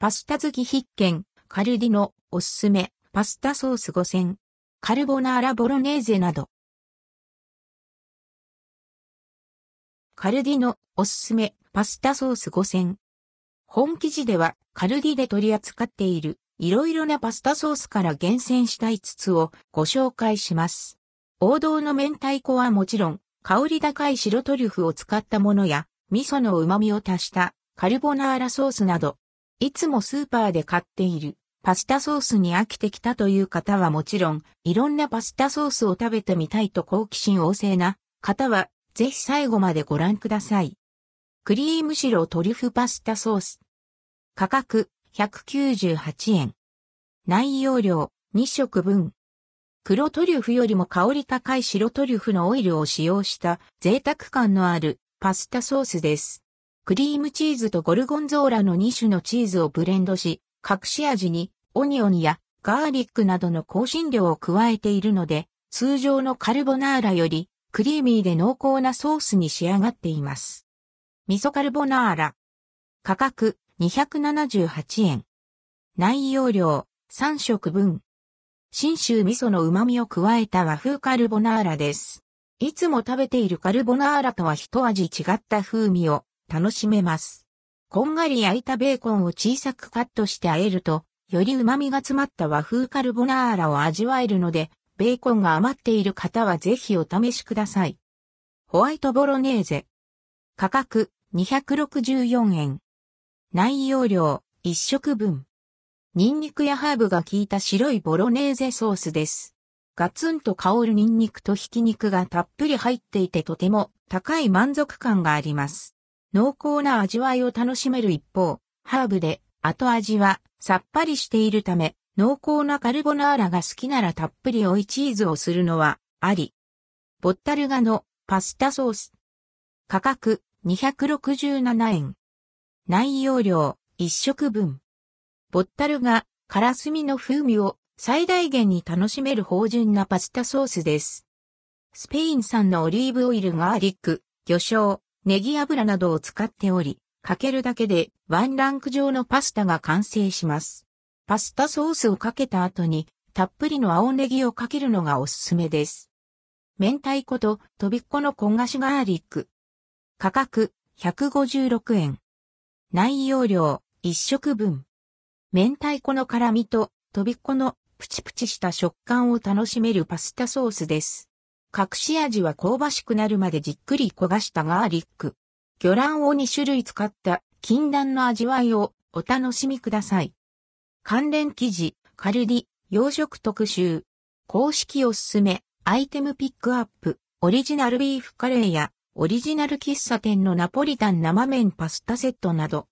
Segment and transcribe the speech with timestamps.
[0.00, 4.36] パスタ好き必見、カルディのおすすめ、パスタソース5000、
[4.80, 6.48] カルボナーラボロネーゼなど。
[10.14, 12.94] カルディのおすすめ、パスタソース5000。
[13.66, 20.96] 本記事では、カルディで取り扱っている、いろいろなパスタソースから厳選した5つをご紹介します。
[21.40, 29.16] 王道の明太子はもちろん、香り高い白トリュフを使ったものや、味噌の旨味を足したカルボナーラソースなど、
[29.60, 40.76] いつもスーパーで買っているパスタソースに飽きてきたという方はもちろん、いろんなパスタソースを食べてみたいと好奇心旺盛な方は、ぜひ最後までご覧ください。
[41.42, 43.60] クリーム白トリュフパスタソース。
[44.36, 46.54] 価格198円。
[47.26, 49.12] 内容量2食分。
[49.82, 56.44] 黒トリュフよりも香り高い白トリュフのオイルを使用した贅沢感のあるパスタソースです。
[56.88, 70.66] クリームチーズとゴルゴンゾーラの2種のチーズをブレンドし、隠し味にオニオンやガーリックなどの香辛料を加えているので、通常のカルボナーラよりクリーミーで濃厚なソースに仕上がっています。
[71.26, 72.34] 味噌カルボナーラ。
[73.02, 75.24] 価格278円。
[75.98, 78.00] 内容量3食分。
[78.70, 82.24] 新州味噌の旨味を加えた和風カルボナーラです。
[82.60, 87.46] いつも食べているカルボナーラとは一味違った風味を楽しめます。
[87.90, 97.98] こんがり焼いたベーコンを小さくカットして和えると、より旨味が詰まった和風カルボナーラを味わえるので、ベーコンが余っている方はぜひお試しください。
[98.66, 99.86] ホワイトボロネーゼ。
[100.56, 102.78] 価格264円。
[103.52, 105.44] 内容量1食分。
[106.14, 109.54] ニンニクやハーブが効いた白いボロネーゼソースです。
[109.96, 115.97] ガツンと香るニンニクとひき肉がたっぷり入っていてとても高い満足感があります。
[116.34, 126.52] 濃厚な味わいを楽しめる一方、ハーブで後味はさっぱりしているため、濃厚なカルボナーラが好きならたっぷり追いチーズをするのはあり。
[127.20, 129.12] ボッタルガのパスタソース。
[129.86, 132.14] 価格267円。
[132.88, 134.80] 内容量1食分。
[135.50, 141.26] ボッタルガ、カラスミの風味を最大限に楽しめる芳醇なパスタソースです。
[141.94, 150.86] スペイン産のオリーブオイルガーリック、魚醤、ネギ油などを使っており、かけるだけでワンランク状のパスタが完成します。
[151.26, 156.10] パスタソースをかけた後にたっぷりの青ネギをかけるのがおすすめです。
[156.78, 159.50] 明太子ととびっこの焦がしガーリック。
[160.16, 162.18] 価格156円。
[162.90, 164.86] 内容量1食分。
[165.52, 171.27] 明太子の辛味ととびっこのプチプチした食感を楽しめるパスタソースです。
[171.78, 175.36] 隠し味は香ばしくなるまでじっくり焦がしたガーリック。
[175.78, 180.34] 魚卵を2種類使った禁断の味わいをお楽しみください。
[181.04, 184.02] 関連記事、カルディ、洋食特集。
[184.48, 192.86] 公式おすすめ、アイテムピックアップ、オリジナルビーフカレーや、オリジナル喫茶店のナポリタン生麺パスタセットなど。